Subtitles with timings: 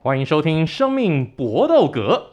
[0.00, 2.30] 欢迎收听《生命搏斗格》。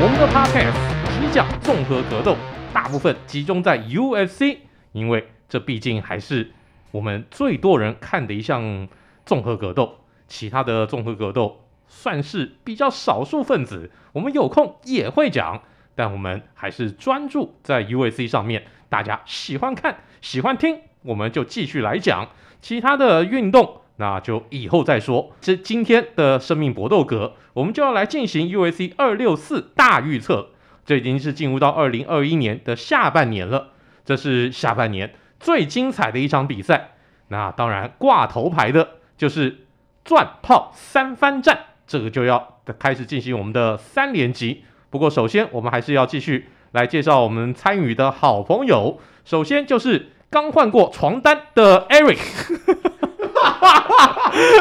[0.00, 2.36] 我们的 Podcast 只讲综合格斗，
[2.72, 4.58] 大部分集中在 UFC，
[4.92, 6.52] 因为这毕竟还是
[6.92, 8.86] 我们最多人看的一项
[9.24, 9.96] 综合格斗，
[10.28, 11.65] 其他的综合格斗。
[11.88, 15.62] 算是比较少数分子，我们有空也会讲，
[15.94, 18.64] 但我们还是专注在 UFC 上面。
[18.88, 22.28] 大家喜欢看、喜欢听，我们就继续来讲
[22.60, 25.32] 其他的运动，那就以后再说。
[25.40, 30.50] 这今天的生命搏斗格，我们就要来进行 UAC 二六四大预测。
[30.84, 33.70] 这已经是进入到二零二一年的下半年了，
[34.04, 36.90] 这是下半年最精彩的一场比赛。
[37.28, 39.66] 那当然挂头牌的就是
[40.04, 41.58] 钻炮三番战。
[41.86, 44.64] 这个就要开始进行我们的三连击。
[44.90, 48.98] 不过，首先我们还是要继续来介绍我们参与的好朋友。
[49.24, 52.18] 首先就是刚换过床单的 Eric。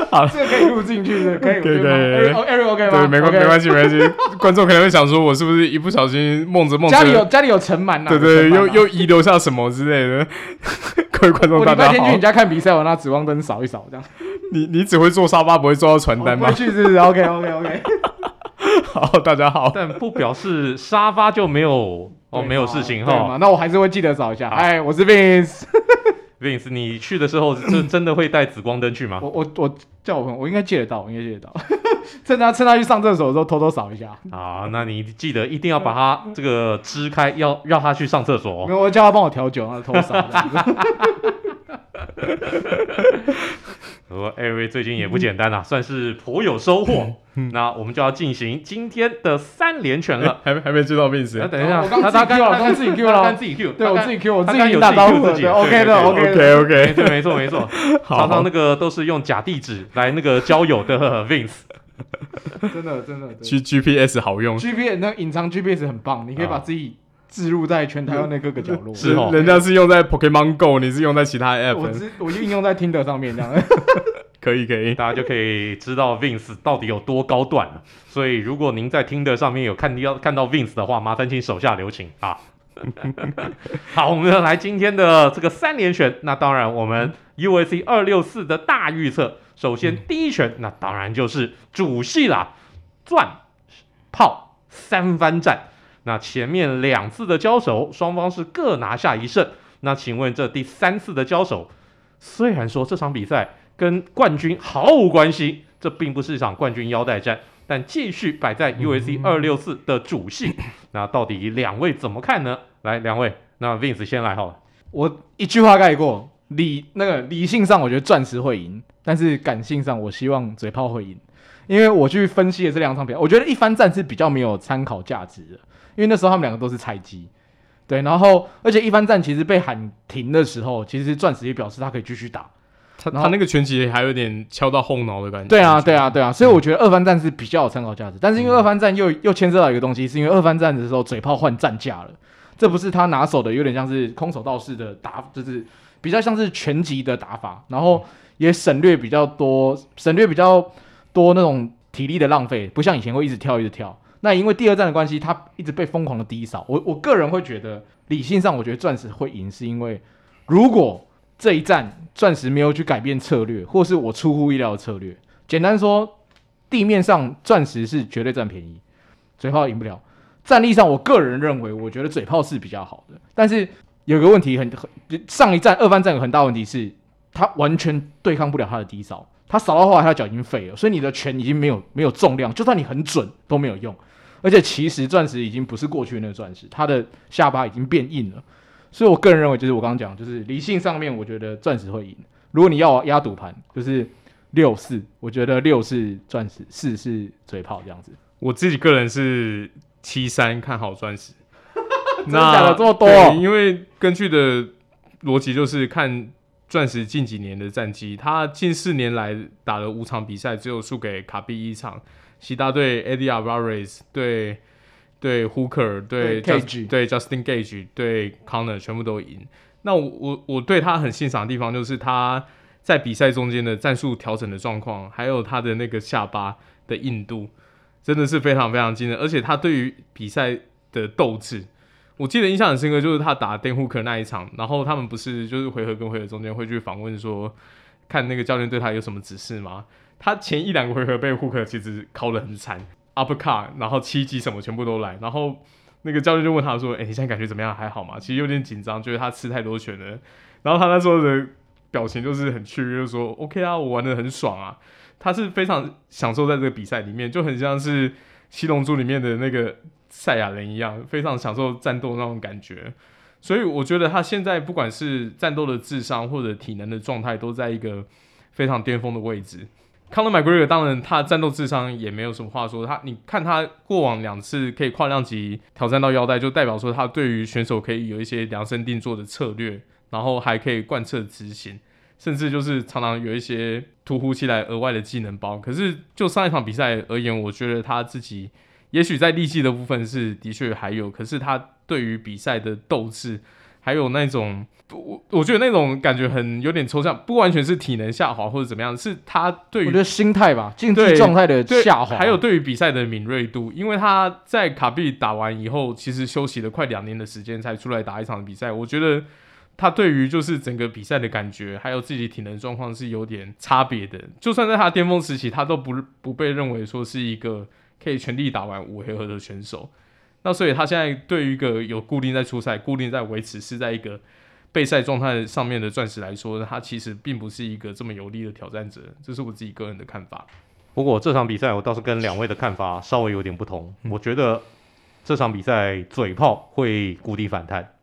[0.09, 1.61] 好，这个可以录进去的，可以。
[1.63, 2.99] 对对对，Eric OK 吗？
[2.99, 3.99] 对，没关没关系没关系。
[4.37, 8.09] 观众可能会想说，我是不是一不小心梦着梦着家里有家里有尘螨呐？
[8.09, 10.27] 对对，又又遗留下什么之类的。
[11.11, 11.89] 各位观众大家好。
[11.89, 14.03] 我礼拜天去你家看比赛，我拿指光灯扫一扫，这样。
[14.55, 16.47] 你你只会坐沙发，不会坐到传单吗？
[16.47, 17.83] 回去是不是？OK OK OK。
[18.93, 19.69] 好，大家好。
[19.75, 23.37] 但不表示沙发就没有哦，没有事情哈。
[23.39, 24.47] 那我还是会记得找一下。
[24.49, 25.63] 哎，我是 Vince。
[26.39, 29.19] Vince，你去的时候是真的会带紫光灯去吗？
[29.21, 31.53] 我我我叫我朋友，我应该借得到，我应该借得到。
[32.23, 34.17] 趁他趁他去上厕所的时候偷偷扫一下。
[34.31, 38.65] 啊，那你记得一定要把他这个支开，要让他去上厕所。
[38.65, 40.15] 没有，我叫他帮我调酒，然后偷扫。
[44.07, 47.13] 和 Eric 最近也不简单啊，算是颇有收获。
[47.51, 50.39] 那我们就要进行今天的三连拳了。
[50.43, 56.21] 还没还没追到 Vince，等一下，我刚他 Q 了，我刚自己 Q 了，自己 Q，对我自己 Q，我自己有打招呼自己，OK 的，OK
[56.63, 57.67] OK，对，没错没错。
[58.07, 61.63] 常常那个都是用假地址来那个交友的 Vince，
[62.73, 63.33] 真的真的。
[63.41, 66.97] G GPS 好用，GPS 那隐藏 GPS 很棒，你可以把自己。
[67.35, 69.29] 置入在全台湾的各个角落，是哦。
[69.33, 71.75] 人家是用在 Pokemon Go，你是用在其他 App。
[71.75, 73.51] 我只我就应用在 Tinder 上面这样。
[74.39, 77.81] 可以可以，大家就可以知道 Vince 到底有多高段了。
[78.07, 82.37] 所以如果您在 Tinder 上面有看要看到 Vince 的话，麻烦请手下留情啊。
[83.93, 86.19] 好，我们要来今天的这个三连拳。
[86.21, 92.53] 那当然，我们 UAC 二六四的大预测，首先第一拳，那当然就是主戏啦，
[93.05, 93.27] 钻
[94.11, 95.69] 炮三番战。
[96.05, 99.47] 那前面两次的交手，双方是各拿下一胜。
[99.81, 101.69] 那请问这第三次的交手，
[102.19, 110.53] 虽然说这场比赛跟冠军毫无关系，这并不是一场冠军腰带战，但继续摆在 UFC 二六四的主戏。
[110.57, 112.57] 嗯、那到底两位怎么看呢？
[112.83, 114.57] 来，两位，那 Vince 先来好了。
[114.91, 121.17] 我一句话概括，理那个理性上我觉得钻石会赢，但是感性上我希望嘴炮会赢，
[121.67, 125.59] 因为我去分析了这两场比赛，我觉得一番战是比较没有参考价值的。
[125.95, 127.27] 因为那时候他们两个都是菜鸡，
[127.87, 132.45] 对，然后而且一番战其实被喊停的时候，其实钻石也表示他可以继续打，
[132.97, 135.47] 他他那个拳击还有点敲到后脑的感觉。
[135.47, 142.11] 对啊，对啊，对啊，所以我觉得二番战是比较有参考价值，但是因为二番战又又牵涉到一个东西，是因为二番战的时候嘴炮换战架了，
[142.57, 145.65] 这不是他拿手的，有点像是空手道式的打，就是
[146.01, 148.03] 比较像是拳击的打法，然后
[148.37, 150.65] 也省略比较多，省略比较
[151.13, 153.97] 多那种体力的浪费，不像以前会一直跳一直跳。
[154.25, 156.65] 那因为第二战的关系，他一直被疯狂的低扫。
[156.67, 160.01] 我我个人会觉得，理性上我觉得钻石会赢，是因为
[160.47, 161.05] 如果
[161.37, 165.15] 这一战钻石没有去改变策略，或是我出乎意料的策略，
[165.47, 166.11] 简单说，
[166.71, 168.81] 地面上钻石是绝对占便宜，
[169.37, 170.01] 嘴炮赢不了。
[170.43, 173.21] 战力上，我个人认为，我觉得嘴炮是比较好的。
[173.35, 173.67] 但是
[174.05, 174.89] 有个问题很很，
[175.27, 176.91] 上一战二番战有很大问题是，
[177.31, 183.95] 他完全对抗不了他的低扫，他扫到后来他脚已经废了，所以你的拳已经没有没有重量，就算你很准都没有用。
[184.45, 188.43] 而且其实钻石已经不是过去那个钻石，它的下巴已经变硬了，
[188.91, 192.15] 所以我个人认为，就是我刚刚讲，就是理性上面，我觉得钻石会赢。
[192.51, 194.07] 如果你要压赌盘，就是
[194.51, 198.11] 六四，我觉得六是钻石，四是嘴炮这样子。
[198.37, 199.67] 我自己个人是
[200.03, 201.33] 七三看好钻石。
[202.25, 203.07] 真的假的这么多？
[203.09, 203.35] 哦？
[203.41, 204.63] 因为根据的
[205.23, 206.31] 逻辑就是看
[206.69, 211.99] 钻石近几年的战绩，他近四年来打了五场比赛，只有输给卡比一场。
[212.45, 214.59] 其他对 Eddie Alvarez 对
[215.19, 219.47] 对 Hooker 对对 Justin Gage 对 Conor 全部都赢。
[219.81, 222.45] 那我我我对他很欣赏的地方就是他
[222.83, 227.49] 在比赛中间的战术调整的状况，还有他的那个下巴的硬度，
[228.03, 230.59] 真的是非常非常惊人，而且他对于比赛
[230.91, 231.65] 的斗志，
[232.17, 237.55] 我记得印象很深刻，就是他打 Dan Hooker 那一场，然后他们不是就是回合跟回合中间会去访问说，
[238.07, 239.85] 看那个教练对他有什么指示吗？
[240.19, 242.79] 他前一两个回合被 Hooker 其实敲得很惨
[243.15, 245.63] ，Uppercut，然后七击什么全部都来，然后
[246.03, 247.75] 那个教练就问他说：“哎、你现在感觉怎么样？
[247.75, 250.19] 还好吗？”其实有点紧张，觉得他吃太多拳了。
[250.63, 251.47] 然后他那时候的
[251.91, 254.77] 表情就是很雀跃，就说：“OK 啊，我玩得很爽啊。”
[255.19, 258.09] 他是非常享受在这个比赛里面，就很像是
[258.49, 259.75] 《七龙珠》里面的那个
[260.09, 262.93] 赛亚人一样，非常享受战斗那种感觉。
[263.41, 268.03] 所以我觉得他现在不管是战斗的智商或者体能的状态，都在一个
[268.51, 269.67] 非常巅峰的位置。
[270.15, 279.81] Conor McGregor 当然他战斗智商也没有什么话说，他你看他过往两次可以跨量级挑战到腰带，就代表说他对于选手可以有一些量身定做的策略，
[280.11, 281.77] 然后还可以贯彻执行。
[282.17, 288.49] 甚至就是常常有一些突如其来额外的技能包，可是就上一场比赛而言，我觉得他自己
[288.91, 293.41] 也许在力气的部分是的确还有，可是他对于比赛的斗志，
[293.85, 309.23] 还有那种我我觉得那种感觉很有点抽象，不完全是体能下滑或者怎么样，是他对于我觉得心态吧，竞技状态的下滑，还有对于比赛的敏锐度，因为他在卡比打完以后，其实休息了快两年的时间才出来打一场比赛，我觉得。
[309.77, 314.17] 他对于就是整个比赛的感觉，还有自己体能状况是有点差别的。
[314.39, 317.67] 就算在他巅峰时期，他都不不被认为说是一个
[318.01, 319.89] 可以全力打完五回合的选手。
[320.45, 324.19] 那所以他现在对于一个有固定在出赛、固定在维持是在一个
[324.71, 329.01] 备赛状态上面的钻石来说，他其实并不是一个这么有力的挑战者。
[329.23, 330.45] 这是我自己个人的看法。
[330.93, 333.91] 不过这场比赛我倒是跟两位的看法稍微有点不同。
[334.03, 334.61] 嗯、我觉得
[335.23, 337.95] 这场比赛嘴炮会谷底反弹。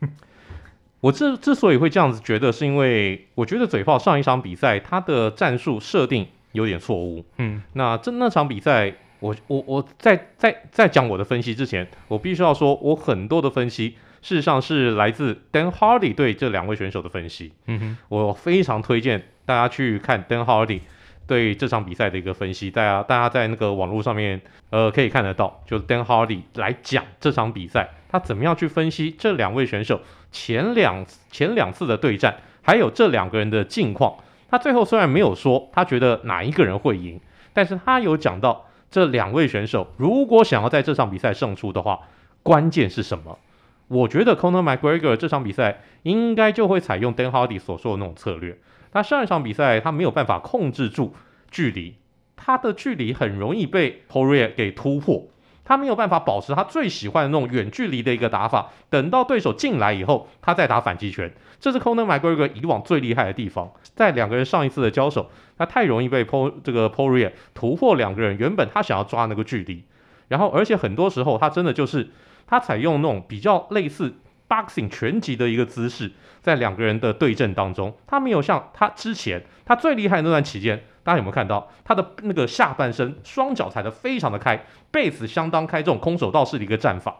[1.00, 7.24] 我之之所以会这样子觉得，是因为我觉得嘴炮上一场比赛他的战术设定有点错误。
[7.38, 17.52] 嗯，那这那场比赛，我我我在在在讲我的分析之前，我必须要说，我很多的分析事实上是来自 Dan Hardy 对这两位选手的分析。
[17.66, 20.80] 嗯哼，我非常推荐大家去看 Dan Hardy
[21.26, 22.70] 对这场比赛的一个分析。
[22.70, 24.40] 大家大家在那个网络上面
[24.70, 30.00] 呃可以看得到，就 Dan Hardy 来讲这场比赛，他怎么样去分析这两位选手。
[30.32, 34.16] 前两前两次的对战，还有这两个人的近况，
[34.50, 37.18] 他最后虽然没有说他觉得哪一个人会赢，
[37.54, 42.00] 但是他有讲到这两位选手如果想要在这场比赛胜出的话，
[42.42, 43.38] 关键是什么？
[43.88, 48.58] 我觉得 Conor McGregor 这场比赛应该就会采用 Dan Hardy 所说的那种策略。
[48.92, 51.14] 他上一场比赛他没有办法控制住
[51.50, 51.96] 距离，
[52.34, 55.28] 他的距离很容易被 Poirier 给突破。
[55.66, 63.72] 他没有办法保持他最喜欢的那种远距离的一个打法，等到对手进来以后，他再打反击拳，这是 Conor McGregor 以往最厉害的地方。
[63.96, 65.28] 在两个人上一次的交手，
[65.58, 69.82] 他太容易被 Po 这个 Poirier 突破两个人原本他想要抓那个距离，
[70.28, 72.10] 然后而且很多时候他真的就是
[72.46, 74.14] 他采用那种比较类似
[74.48, 80.84] boxing 拳击的一个姿势，在两个人的对阵当中，他没有像他之前他最厉害那段期间。
[81.06, 84.60] 大家有没有看到他的那个下半身双脚踩得非常的开，
[84.90, 87.16] 背子相当开，这种空手道式的一个战法。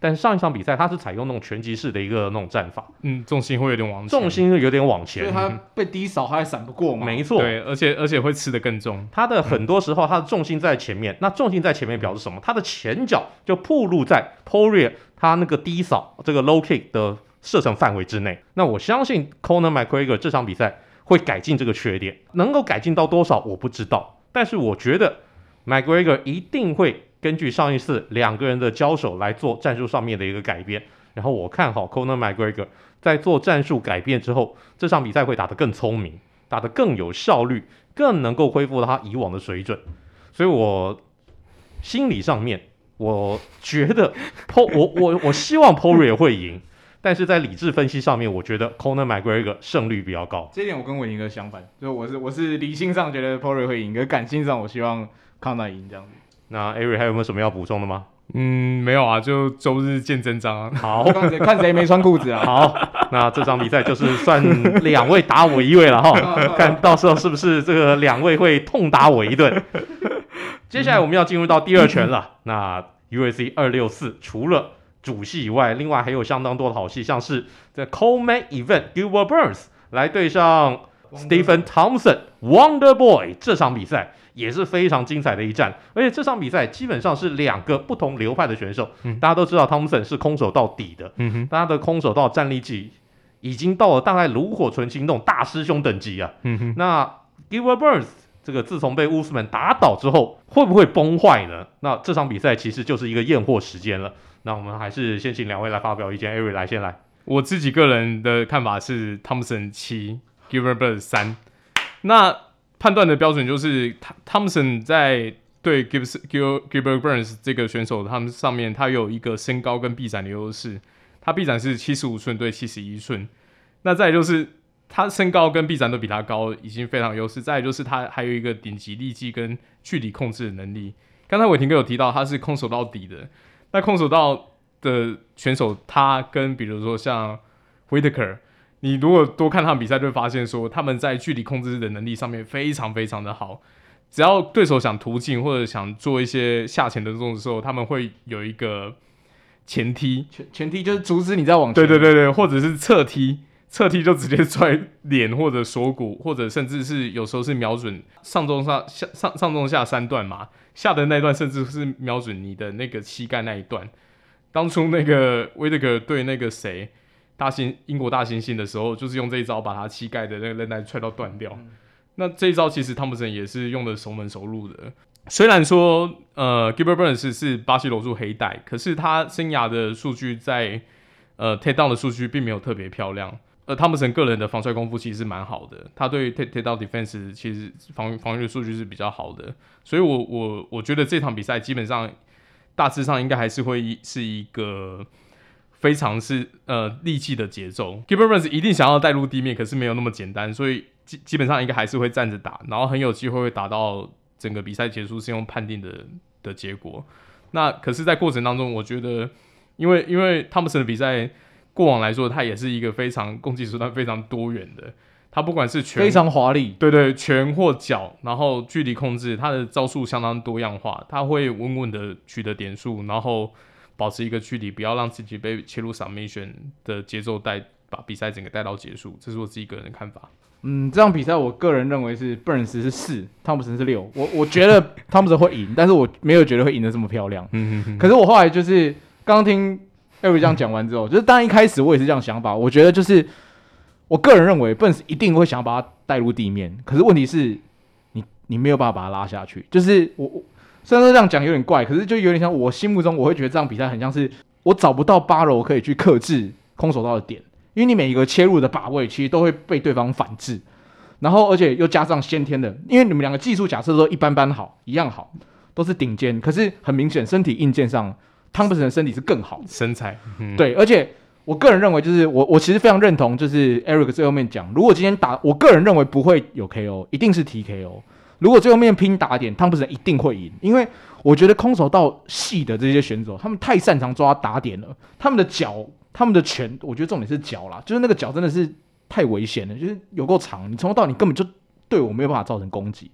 [0.00, 7.06] 但是上一场比赛他是采用那种拳击式的一个那种战法，嗯，重心会有点往前，重心有点往前，所以他被低扫他还闪不过嘛。
[7.06, 9.06] 没错，对，而且而且会吃得更重。
[9.12, 12.40] 他的很多时候他的重心在前面，嗯、那重心在前面表示什么？
[12.42, 18.42] 他的前脚就暴露在 Poirier 他那个低扫这个 low kick 的射程范围之内。
[18.54, 20.80] 那我相信 Conor McGregor 这场比赛。
[21.08, 25.20] 会改进这个缺点，能够改进到多少我不知道，但是我觉得
[25.66, 30.82] McGregor 一定会根据上一次两个人的交手来做战术上面的一个改变，
[31.14, 32.66] 然后我看好 Conor McGregor
[33.00, 39.80] 在做战术改变之后，这场比赛会打得更聪明，打得更有效率，更能够恢复他以往的水准，
[40.30, 41.00] 所以我
[41.80, 42.60] 心理上面
[42.98, 44.12] 我觉得
[44.46, 46.60] p 我我我希望 Poirier 会赢。
[47.08, 50.50] 但是在理智分析上面，我觉得 Conor McGregor 胜率比较高。
[50.52, 55.08] 这一点我跟伟霆哥相反，就我是我是理性上觉得 Poirier 会赢，可感性上我希望
[55.40, 56.10] Conor 赢这样子。
[56.48, 58.04] 那 Ari 还有没有什么要补充的吗？
[58.34, 60.70] 嗯，没有啊，就周日见真章啊。
[60.76, 62.44] 好，看谁看谁没穿裤子啊。
[62.44, 62.76] 好，
[63.10, 64.44] 那这场比赛就是算
[64.84, 66.12] 两位打我一位了哈，
[66.58, 69.64] 看到时候是不是这个两位会痛打我一顿。
[70.68, 72.32] 接下来我们要进入到第二拳了。
[72.42, 74.72] 那 UFC 二六四除了
[75.08, 80.80] 主戏以外，另外还有相当多的好戏，像是在 Co-Main Event Gilbert Burns 来对上
[81.14, 88.90] Stephen Thompson Wonder Boy 这场比赛也是非常精彩的一战，而且这场比赛基本上是两个不同流派的选手。
[89.04, 91.10] 嗯、大家都知道 Thompson 是空手到底的，
[91.50, 92.92] 他的空手道战力级
[93.40, 96.30] 已经到了大概炉火纯青那种大师兄等级啊。
[96.76, 97.10] 那
[97.48, 98.06] Gilbert Burns
[98.48, 101.66] 这个自从被乌斯曼打倒之后，会不会崩坏呢？
[101.80, 104.14] 那这场比赛其实就是一个验货时间了。
[104.44, 106.34] 那我们还是先请两位来发表意见。
[106.34, 111.36] Eric 来先来，我自己个人的看法是，Thompson 七，Gilbert Burns 三。
[112.00, 112.34] 那
[112.78, 120.80] 判断的标准就是，Thompson 在对 Gibson Gilbert Burns 这个选手，他们上面他有一个身高跟臂展的优势，
[121.20, 123.28] 他臂展是七十五寸对七十一寸。
[123.82, 124.54] 那再就是。
[124.88, 127.42] 他身高跟臂展都比他高，已经非常优势。
[127.42, 130.94] 再就是他还有一个顶级力技跟距离控制的能力。
[131.26, 133.28] 刚才伟霆哥有提到他是空手道底的，
[133.72, 137.38] 那空手道的选手，他跟比如说像
[137.90, 138.38] Whitaker，
[138.80, 143.60] 你如果多看他们比赛，就会发现说他们在距离控制的能力上面非常非常的好。
[144.10, 148.96] 只要对手想突进或者想做一些下潜的动作的时候，他们会有一个
[149.66, 151.74] 前踢，前前踢就是阻止你再往前。
[151.74, 153.40] 对对对对，或者是侧踢。
[153.70, 163.88] 侧踢就直接踹脸或者锁骨，或者甚至是有时候是瞄准上中上下上上中下三段嘛，下的那段甚至是瞄准你的那个膝盖那一段。
[164.50, 166.88] 当初那个威德格对那个谁
[167.36, 171.52] 大猩英国大猩猩的时候，就是用这一招把他膝盖的那个韧带踹到断掉。
[171.52, 171.68] 嗯、
[172.14, 174.92] 那这一招其实汤普森也是用的熟门熟路的。
[175.28, 180.80] 虽然说呃 Gilbert Burns 是巴西柔术黑带，可是他生涯的数据在
[181.36, 183.38] 呃 Takedown 的数据并没有特别漂亮。
[183.68, 192.10] 呃，汤普森个人的防摔功夫其实是蛮好的，他对 takedown defense 其实防防御数据是比较好的，所以我我我觉得这场比赛基本上
[192.74, 195.04] 大致上应该还是会是一个
[195.70, 198.02] 非常是呃利器的节奏。
[198.08, 206.06] Gilbert Burns 一定想要带入地面，可是没有那么简单，所以基基本上应该还是会站着打，然后很有机会会打到整个比赛结束是用判定的
[206.42, 207.04] 的结果。
[207.50, 209.28] 那可是，在过程当中，我觉得
[209.76, 211.28] 因为因为汤普森的比赛。
[211.78, 214.92] 过往来说，他也是一个非常攻击手段非常多元的。
[215.30, 221.06] 他不管是拳非常华丽，对对，拳或脚，然后距离控制，他的招数相当多样化。
[221.08, 223.54] 他会稳稳的取得点数，然后
[223.96, 226.48] 保持一个距离，不要让自己被切入 submission
[226.82, 229.16] 的节奏带把比赛整个带到结束。
[229.20, 230.22] 这是我自己个人的看法。
[230.62, 234.10] 嗯，这场比赛我个人认为是 Burns 是四，汤普森是六。
[234.16, 237.46] 我我觉得汤普森会赢，但是我没有觉得会赢得这么漂亮。
[237.52, 237.98] 嗯嗯嗯。
[237.98, 238.90] 可是我后来就是
[239.24, 239.78] 刚刚听。
[240.22, 242.54] Eric 这样讲完之后，就是当然一开始我也是这样想法。
[242.54, 243.24] 我觉得就是
[244.08, 246.76] 我个人认为，Buns 一定会想要把他带入地面。
[246.84, 247.56] 可是问题是
[248.12, 249.64] 你你没有办法把他拉下去。
[249.70, 250.42] 就是我我
[250.82, 254.30] 虽然说这样讲有点怪，可是就有点像我心目中我会觉得这场比赛很像是
[254.64, 257.40] 我找不到八楼可以去克制空手道的点，
[257.74, 260.60] 因为你每一个切入的把位其实都会被对方反制，
[261.20, 265.32] 然后而且又加上先天的，因为你们两个技术假设都一般般好，一样好，
[265.74, 268.16] 都是顶尖，可是很明显身体硬件上。
[268.52, 271.08] 汤普森的身体是更好的，身材、嗯、对，而且
[271.44, 278.02] 我个人认为，就是我我其实非常认同，就是 Eric 最后面讲，如果今天打，我个人认为不会有 KO，一定是 TKO。
[278.38, 280.86] 如果最后面拼打点，汤普森一定会赢，因为
[281.22, 284.88] 我觉得空手道系的这些选手，他们太擅长抓打点了，
[285.18, 288.72] 他们的脚、他们的拳，我觉得重点是脚啦，就是那个脚真的是
[289.08, 291.44] 太危险了，就是有够长，你从头到尾你根本就
[291.88, 293.10] 对我没有办法造成攻击，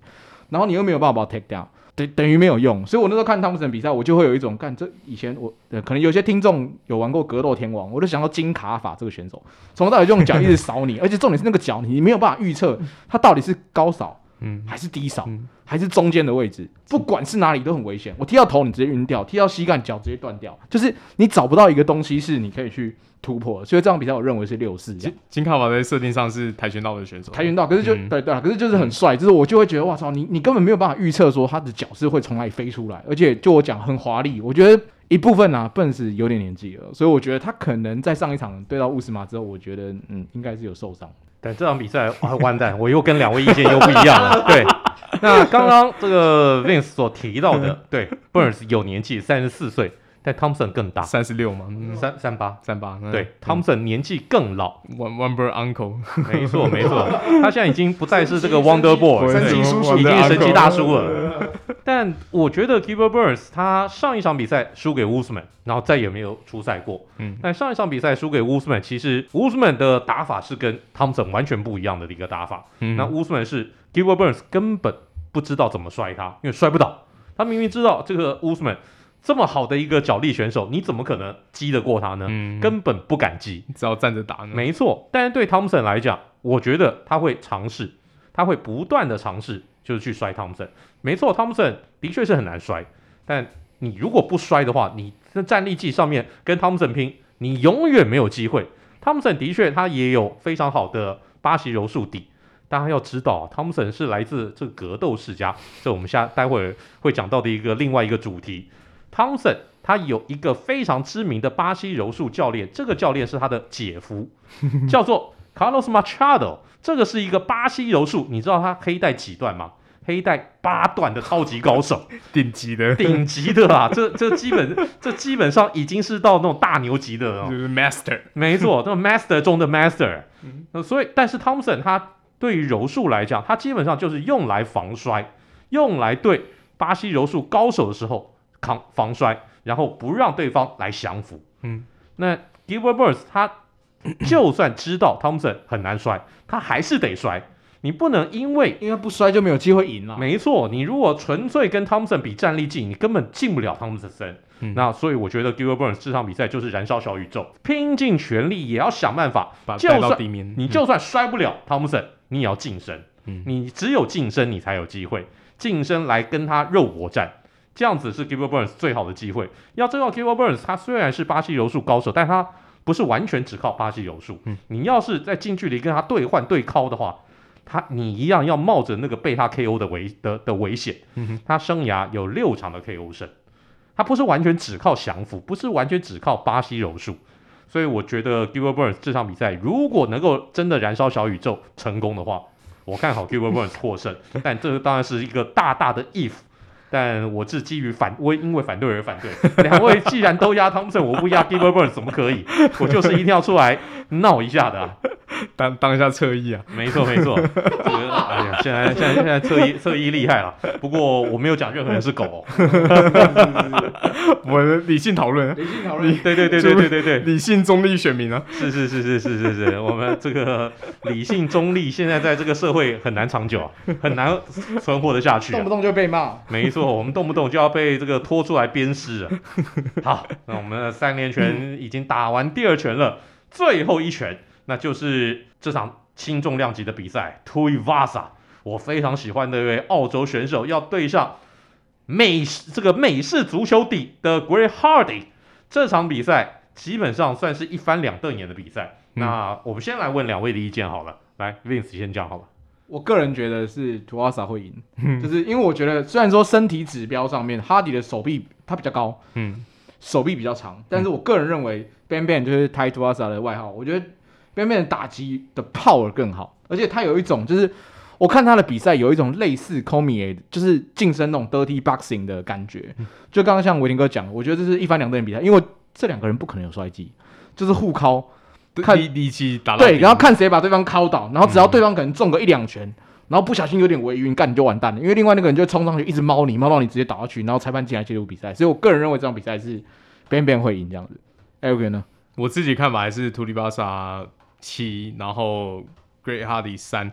[0.50, 1.66] 然后你又没有办法把我 take down。
[1.96, 9.40] 等等于没有用，所以我那时候看汤普森比赛，我就会有一种干这以前我呃可能有些听众有玩过格斗天王，我就想到金卡法这个选手，
[9.74, 12.76] 从头到尾用脚一直扫你，而且重点是那个脚你没有办法预测
[13.08, 18.14] 他到底是高扫，嗯，还是低扫，嗯、还是中间的位置，不管是哪里都很危险。
[18.18, 22.96] 我踢到头你直接晕掉，踢到膝盖脚直接断掉，就是你找不到一个东西是你可以去。
[23.24, 24.94] 突破，所以这场比赛我认为是六四。
[24.96, 41.10] 金金卡瓦在设定上是跆拳道的选手，跆拳道，可是就、嗯、对对啊，可是就是很帅，就是我就会觉得哇操，你你根本没有办法预测说他的脚是会从哪里飞出来，而且就我讲很华丽，我觉得一部分啊，Burns 有点年纪了，所以我觉得他可能在上一场对到乌斯马之后，我觉得嗯应该是有受伤。
[41.44, 44.42] 但这场比赛啊完蛋，我又跟两位意见又不一样了。
[44.48, 44.64] 对，
[45.20, 49.92] 那刚刚这个 Vince 所提到的，对 Burns 有年纪，三十四岁。
[50.26, 51.66] 但 Thompson 更大，三十六嘛？
[51.94, 52.98] 三三八三八。
[53.12, 55.96] 对，Thompson 年纪更老，One One Bird Uncle。
[56.32, 57.06] 没错没 错，
[57.42, 59.82] 他现在已经不再是这个 Wonder Boy，已经是
[60.26, 61.10] 神奇大叔了。
[61.84, 67.04] 但我觉得 Gilbert Burns 他上一场比赛输给 Woosman，，然后再也没有出赛过。
[67.18, 72.64] 嗯，但上一场比赛输给 Woosman，，其实 Woosman 的打法是跟 Thompson 完全不一样的一个打法。
[72.80, 74.94] 嗯，那 Woosman 是 Gilbert Burns 根本
[75.32, 77.04] 不知道怎么摔他，因为摔不倒。
[77.36, 78.76] 他明明知道这个 Woosman。
[79.26, 82.26] 这么好的一个脚力选手，你怎么可能击得过他呢？
[82.28, 84.50] 嗯、根本不敢击，只要站着打呢。
[84.52, 87.90] 没错，但是对汤普森来讲，我觉得他会尝试，
[88.34, 90.68] 他会不断的尝试，就是去摔汤姆森。
[91.02, 92.84] 没错，汤姆森的确是很难摔，
[93.24, 93.46] 但
[93.78, 98.66] 你如果不摔的话，你在站立技上面跟汤姆森拼，你永远没有机会。
[99.00, 102.28] 汤姆森的确他也有非常好的巴西柔术底。
[102.66, 108.70] 大家要知道汤姆森是来自这个格斗世家，这我们下待会儿会讲到的一个另外一个主题。
[109.10, 114.30] 汤姆森他有一个非常知名的巴西柔术教练，这个教练是他的姐夫，
[114.88, 116.58] 叫做 Carlos Machado。
[116.82, 119.72] 这个是一个巴西柔术，你知道他黑带几段吗？
[120.04, 123.88] 黑带八段的超级高手， 顶级的，顶级的啊！
[123.90, 130.24] 这这基本 这基本上已经是到那种大牛级的了，就是 master，没错，那种 master 中的 master。
[130.42, 135.32] 嗯，所以但是 Thompson 他对于柔术来讲，他基本上就是用来防摔，
[135.70, 136.44] 用来对
[136.76, 141.42] 巴西柔术高手的时候抗防摔，然后不让对方来降服。
[141.62, 143.50] 嗯，那 Gilbert Burns 他
[144.26, 147.42] 就算知道 Thompson 很难摔，他还是得摔。
[147.82, 150.16] 你不能因为因为不摔就没有机会赢了。
[150.16, 154.38] 没错，你如果纯粹跟汤姆森比战力近，你根本进不了汤姆森。
[154.60, 160.54] 嗯、那所以我觉得 Gilbert Burns 这场比赛就是燃烧小宇宙，拼尽全力也要想办法把带到底面。
[160.56, 163.02] 你就算摔不了汤姆森，你也要晋升。
[163.26, 165.26] 嗯、你只有晋升，你才有机会
[165.58, 167.30] 晋升来跟他肉搏战，
[167.74, 169.50] 这样子是 Gilbert Burns 最好的机会。
[169.74, 172.48] 要知道 Gilbert Burns 他虽然是巴西柔术高手，但他
[172.84, 174.38] 不是完全只靠巴西柔术。
[174.44, 177.16] 嗯、你要是在近距离跟他对换对敲的话，
[177.64, 180.96] 他你一样要冒着那个被他 KO 的危的的危险。
[181.14, 183.28] 嗯、哼他生涯有六场的 KO 胜，
[183.96, 187.16] 他不是完全只靠降服，不是完全只靠巴西柔术。
[187.66, 192.42] 所以我觉得 Gilbert Burns 这场比赛如果能够真的燃烧小宇宙成功的话，
[192.84, 194.14] 我看好 Gilbert Burns 获胜。
[194.42, 196.32] 但这个当然是一个大大的 if。
[196.94, 199.28] 但我是基于反，我因为反对而反对。
[199.68, 202.44] 两位既然都压汤姆森，我不压 Gilbert Burns 怎么可以？
[202.78, 203.76] 我就是一定要出来
[204.10, 204.90] 闹一下的、啊。
[205.56, 207.34] 当当一下侧翼啊，没错没错，
[208.46, 212.44] 呀，现在现在现在侧翼侧翼厉害了，不过我没有讲任何人是狗、哦，
[214.44, 220.72] 我们理性讨论，理性讨论，对对对对对对对，理性中立选民啊，是是是是是是是，我们这个
[221.04, 223.70] 理性中立现在在这个社会很难长久，啊
[224.00, 224.38] 很难
[224.80, 229.30] 存活得下去、啊，动不动就被骂，没错，我们动不动就要被这个拖出来鞭尸啊。
[230.02, 233.18] 好，那我们的三连拳已经打完第二拳了，
[233.50, 234.38] 最后一拳。
[234.66, 238.26] 那就是这场轻重量级的比赛，Tuivasa，
[238.62, 241.36] 我非常喜欢的一位澳洲选手要对上
[242.06, 245.24] 美这个美式足球底的 Greg Hardy，
[245.68, 248.98] 这场比赛基本上算是一翻两瞪眼的比赛。
[249.14, 252.42] 嗯、那我们先来问两位的意见好了，来 Vince 先讲好了。
[252.86, 259.64] 我个人觉得是 Tuivasa 会赢，嗯、就是因为我觉得虽然说身体指标上面 Hardy 的手臂他比较高，嗯，
[260.00, 264.06] 手臂比较长，但是我个人认为 Bang 就是 Tai Tuivasa 的外号，我觉得。
[264.54, 267.70] 边边的打击的 power 更好，而且他有一种就是
[268.18, 272.94] 我看他的比赛有一种类似 Cormier 就是近身那种 dirty boxing 的感觉。
[272.98, 275.60] 嗯、就刚刚像维林哥讲，我觉得这是一番两瞪眼比赛，因为
[275.92, 277.10] 这两个人不可能有摔技，
[277.56, 278.24] 就是互敲，
[278.76, 282.94] 看力力气打到对，然后看谁把对方敲倒，然后只要对方可能中个一两拳，嗯、
[283.28, 288.54] 然后不小心有点微晕，干你就完蛋了，因为另外那个人就冲上去一直猫你，猫到你直接倒下去，然后裁判进来介入比赛。
[288.54, 289.82] 所以我个人认为这场比赛是
[290.28, 291.20] 边边会赢这样子。
[291.60, 292.04] Eric 呢？
[292.36, 294.24] 我自己看法还是图里巴萨。
[294.64, 295.84] 七，然后
[296.24, 297.12] Greg Hardy 三，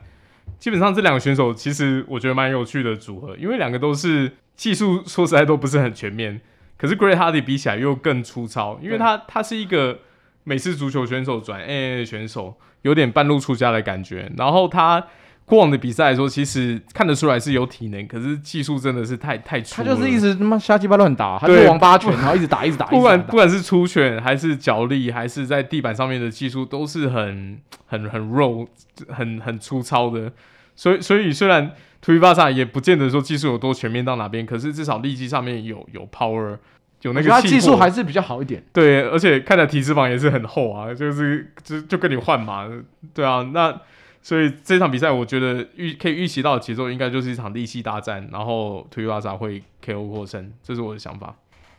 [0.57, 6.39] 基本上这两个选手其实我觉得蛮有趣的组合，因为两个都是技术说实在都不是很全面，
[6.77, 9.99] 可是 Greg Hardy 比起来又更粗糙，因为他他是一个
[10.45, 15.05] 美式足球选手转 MMA 选手，有点半路出家的感觉，然后他。
[15.45, 19.75] 过往的比赛来说，其实看得出来是有体能，可是技术真的是太太粗。
[19.75, 22.85] 他就是一直他妈瞎鸡巴乱打，他就是王八拳，然后一直打，一直打。
[22.91, 28.65] 不管不管是出拳，还是脚力，还是在地板上面的技术，都是很很很肉，
[29.09, 30.31] 很很粗糙的。
[30.73, 36.57] 所以所以虽然图伊巴萨也不见得说技术有多全面到哪边，可是至少力气上面有有 power，
[37.01, 38.63] 有那个他技术还是比较好一点。
[38.71, 42.69] 对，而且看起来体脂肪也是很厚啊，就是就就跟你换嘛，
[43.13, 43.77] 对啊，那。
[44.21, 51.35] 所以这场比赛，我觉得预可以预期到的节奏应该就是一场力气大战，然后 Tuivasa 会 KO 获胜，这是我的想法。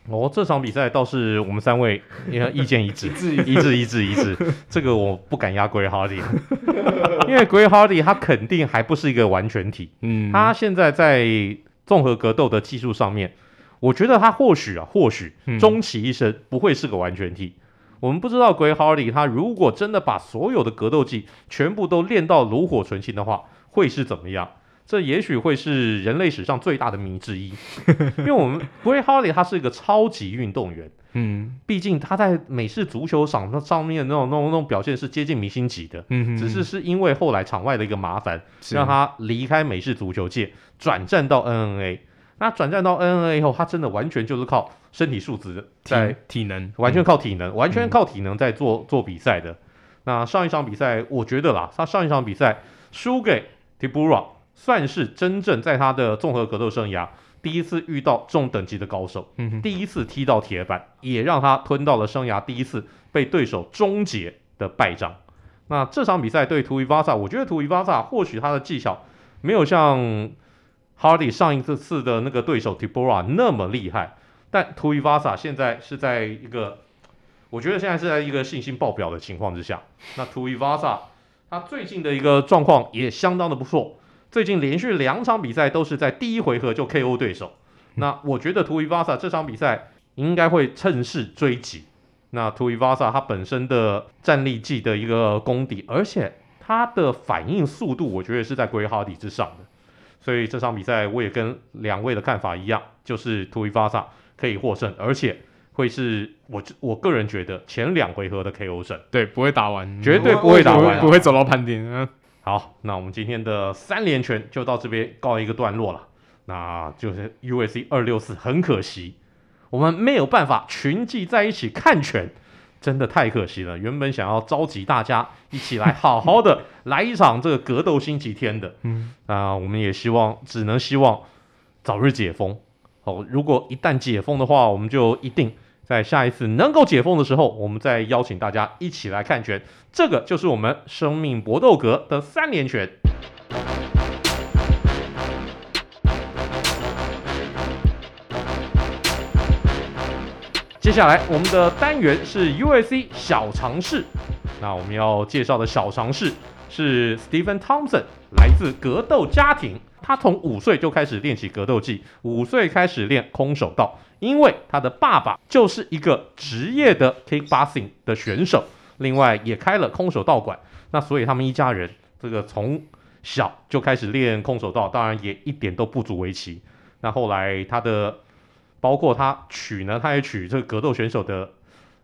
[0.09, 2.03] 哦，这场比赛倒是我们三位
[2.53, 3.07] 意见一致，
[3.47, 4.37] 一致一致一致。
[4.69, 6.21] 这个我不敢压 Grey Hardy，
[7.29, 9.91] 因为 Grey Hardy 他肯定还不是一个完全体。
[10.01, 11.25] 嗯，他现在在
[11.87, 13.33] 综合格斗的技术上面，
[13.79, 17.55] 我觉得他或许啊，或许终其一生不会是个完全体。
[18.03, 24.49] 我们不知道 Greg Hardy 他如果真的把所有的格斗技全部都练到炉火纯青的话，会是怎么样？
[24.85, 27.53] 这也许会是人类史上最大的谜之一。
[28.19, 42.01] 因为我们 Greg Hardy 他是一个超级运动员，嗯，毕竟他在美式足球场上面那种那种那种表现是接近明星级的，嗯哼，只是是因为后来场外的一个麻烦，让他离开美式足球界，转战到 MMA。
[42.43, 49.57] 那转战到 NNA 以后，他真的完全就是靠身体素质在体，体能，完全靠体能，嗯、完全靠体能在做、嗯、做比赛的。
[50.03, 52.59] 那上一场比赛，我觉得啦，他上一场比赛
[52.91, 53.45] 输给
[53.79, 54.25] Tibura，
[54.57, 57.07] 算是真正在他的综合格斗生涯
[57.43, 65.15] 第一次遇到重等级的高手，嗯，第一次踢到铁板，也让他吞到了生涯第一次被对手终结的败仗。
[65.69, 69.05] 那这场比赛对 Tuivasa，我觉得 Tuivasa 或许他的技巧
[69.43, 70.29] 没有像
[71.03, 74.15] Hardy 上一次次的那个对手 Tibora 那么厉害，
[74.53, 76.79] 但 Tuivasa 现在是在一个，
[77.51, 79.83] 我觉得现在是在一个信心爆表的情况之下。
[80.17, 81.01] 那 Tuivasa
[81.51, 83.97] 他最近的一个状况也相当的不错，
[84.31, 87.55] 最近连续两场比赛都是在第一回合就 KO 对手。
[87.97, 91.85] 那我觉得 Tuivasa 这场比赛应该会趁势追击。
[92.31, 99.65] 那 Tuivasa 他本身的战力技的一个功底，而且他的反应速度，我觉得是在归 Hardy 之上的。
[100.23, 104.05] 所以这场比赛我也跟两位的看法一样，就是 Tuivasa
[104.37, 105.37] 可以获胜，而且
[105.73, 111.93] 会是我我个人觉得前两回合的 KO 胜，对，不会打完，绝对不会打完，不会走到判定。
[111.93, 112.09] 嗯，
[112.41, 116.09] 好，那我们今天的三连拳就到这边告一个段落了。
[116.45, 119.17] 那就是 U S C 二六四，很可惜。
[119.71, 122.31] 我们没有办法群聚在一起看拳，
[122.83, 123.79] 真的太可惜了。
[123.79, 131.21] 原本想要召集大家一起来好好的来一场这个格斗星期天的，嗯，啊，我们也希望，只能希望
[131.83, 132.59] 早日解封。
[133.05, 135.53] 哦，如果一旦解封的话，我们就一定
[135.85, 139.63] 在下一次能够解封的时候，我们再邀请大家一起来看拳。
[139.93, 142.89] 这个就是我们生命搏斗格的三连拳。
[150.83, 154.05] 接下来我们的单元是 UFC 小尝试，
[154.61, 156.33] 那我们要介绍的小尝试
[156.69, 158.03] 是 Stephen Thompson，
[158.37, 168.65] 来自格斗家庭，他从五岁就开始练习格斗技，五岁开始练空手道，因为他的爸爸就是一个职业的 kickboxing 的选手，
[168.99, 170.59] 另外也开了空手道馆，
[170.91, 171.89] 那所以他们一家人
[172.21, 172.83] 这个从
[173.23, 176.61] 小就开始练空手道，当然也一点都不足为奇。
[177.03, 178.19] 那后来他的。
[178.83, 181.51] 包括他娶呢，他也娶这个格斗选手的，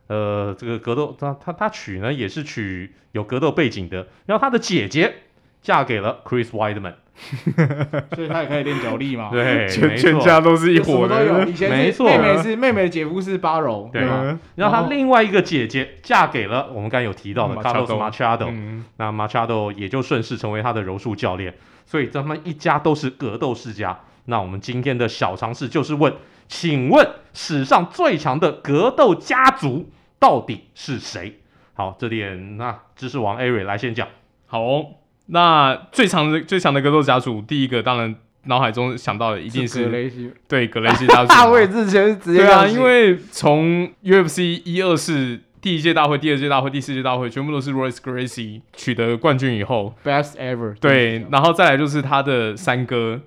[0.07, 5.13] 呃，这个格斗他他他娶呢也是娶有格斗背景的，然后他的姐姐
[5.61, 6.95] 嫁给了 Chris Weidman，
[8.15, 9.29] 所以他也可以练脚力嘛。
[9.33, 11.45] 对，全全家都是一伙的。
[11.49, 14.39] 以前没错，妹妹是妹妹姐夫是巴柔，对吧？
[14.55, 21.55] 然后他另外一个姐姐嫁给了我们刚才有提到的 Carlos Machado，嗯，那 Machado 也就顺势成为他的柔术教练，
[21.87, 23.99] 所以他们一家都是格斗世家。
[24.29, 26.15] 那我们今天的小尝试就是问。
[26.51, 31.41] 请问史上最强的格斗家族到底是谁？
[31.75, 34.09] 好，这点那知识王艾瑞来先讲。
[34.47, 34.87] 好、哦，
[35.27, 41.29] 那最强的最强的格斗家族，第一个当然脑海中想到的一定是，是格雷西，对格雷西家族。
[41.35, 50.75] 大卫之前直接对啊，因为从 UFC 一二四第一届大会、第二届大会、第四届大会，全部都是 Royce Gracie 取得冠军以后，Best ever。
[50.79, 53.21] 对，然后再来就是他的三哥